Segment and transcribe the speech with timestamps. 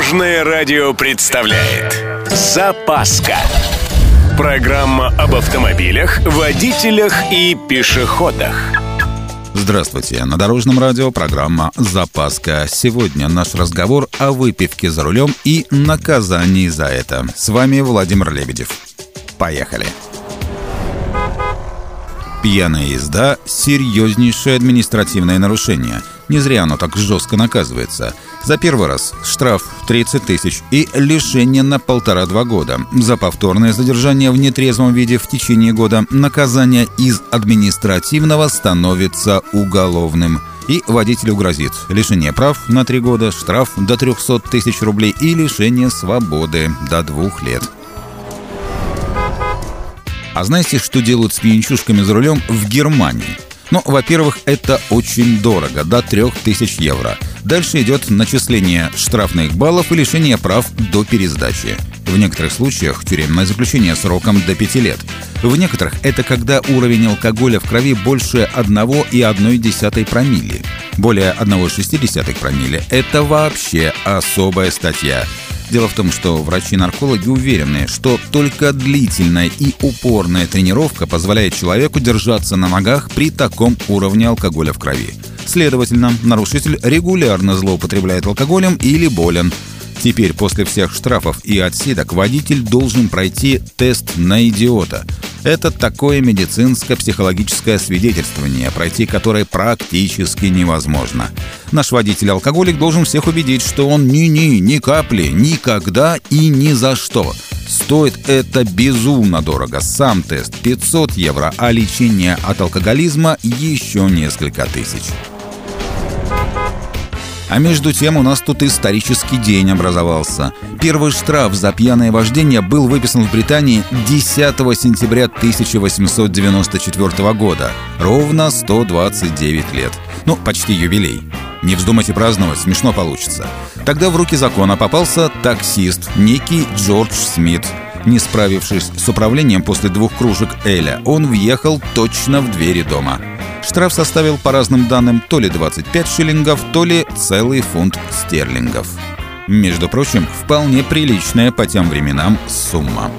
[0.00, 1.92] Дорожное радио представляет
[2.30, 3.36] Запаска
[4.34, 8.56] Программа об автомобилях, водителях и пешеходах
[9.52, 12.66] Здравствуйте, на Дорожном радио программа «Запаска».
[12.66, 17.26] Сегодня наш разговор о выпивке за рулем и наказании за это.
[17.36, 18.70] С вами Владимир Лебедев.
[19.36, 19.86] Поехали.
[22.42, 26.00] Пьяная езда– серьезнейшее административное нарушение.
[26.30, 28.14] Не зря оно так жестко наказывается.
[28.44, 32.78] За первый раз штраф 30 тысяч и лишение на полтора-два года.
[32.92, 40.40] За повторное задержание в нетрезвом виде в течение года наказание из административного становится уголовным.
[40.68, 45.90] И водителю грозит лишение прав на три года, штраф до 300 тысяч рублей и лишение
[45.90, 47.68] свободы до двух лет.
[50.32, 53.39] А знаете, что делают с пьянчушками за рулем в Германии?
[53.70, 57.16] Ну, во-первых, это очень дорого, до 3000 евро.
[57.44, 61.76] Дальше идет начисление штрафных баллов и лишение прав до пересдачи.
[62.06, 64.98] В некоторых случаях тюремное заключение сроком до 5 лет.
[65.42, 70.62] В некоторых это когда уровень алкоголя в крови больше 1,1 промилле.
[70.98, 75.24] Более 1,6 промилле– это вообще особая статья.
[75.70, 82.56] Дело в том, что врачи-наркологи уверены, что только длительная и упорная тренировка позволяет человеку держаться
[82.56, 85.14] на ногах при таком уровне алкоголя в крови.
[85.46, 89.52] Следовательно, нарушитель регулярно злоупотребляет алкоголем или болен.
[90.02, 95.06] Теперь после всех штрафов и отсидок водитель должен пройти тест на идиота–
[95.44, 101.30] это такое медицинско-психологическое свидетельствование, пройти которое практически невозможно.
[101.72, 107.32] Наш водитель-алкоголик должен всех убедить, что он ни-ни, ни капли, никогда и ни за что.
[107.68, 109.80] Стоит это безумно дорого.
[109.80, 115.04] Сам тест 500 евро, а лечение от алкоголизма еще несколько тысяч.
[117.50, 120.52] А между тем у нас тут исторический день образовался.
[120.80, 127.72] Первый штраф за пьяное вождение был выписан в Британии 10 сентября 1894 года.
[127.98, 129.92] Ровно 129 лет.
[130.26, 131.24] Ну, почти юбилей.
[131.62, 133.48] Не вздумайте праздновать, смешно получится.
[133.84, 137.66] Тогда в руки закона попался таксист, некий Джордж Смит.
[138.06, 143.20] Не справившись с управлением после двух кружек Эля, он въехал точно в двери дома.
[143.62, 148.88] Штраф составил по разным данным то ли 25 шиллингов, то ли целый фунт стерлингов.
[149.46, 153.10] Между прочим, вполне приличная по тем временам сумма.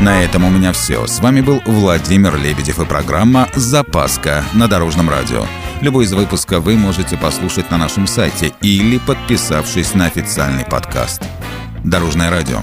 [0.00, 1.06] На этом у меня все.
[1.06, 5.44] С вами был Владимир Лебедев и программа «Запаска» на Дорожном радио.
[5.80, 11.22] Любой из выпусков вы можете послушать на нашем сайте или подписавшись на официальный подкаст.
[11.84, 12.62] Дорожное радио.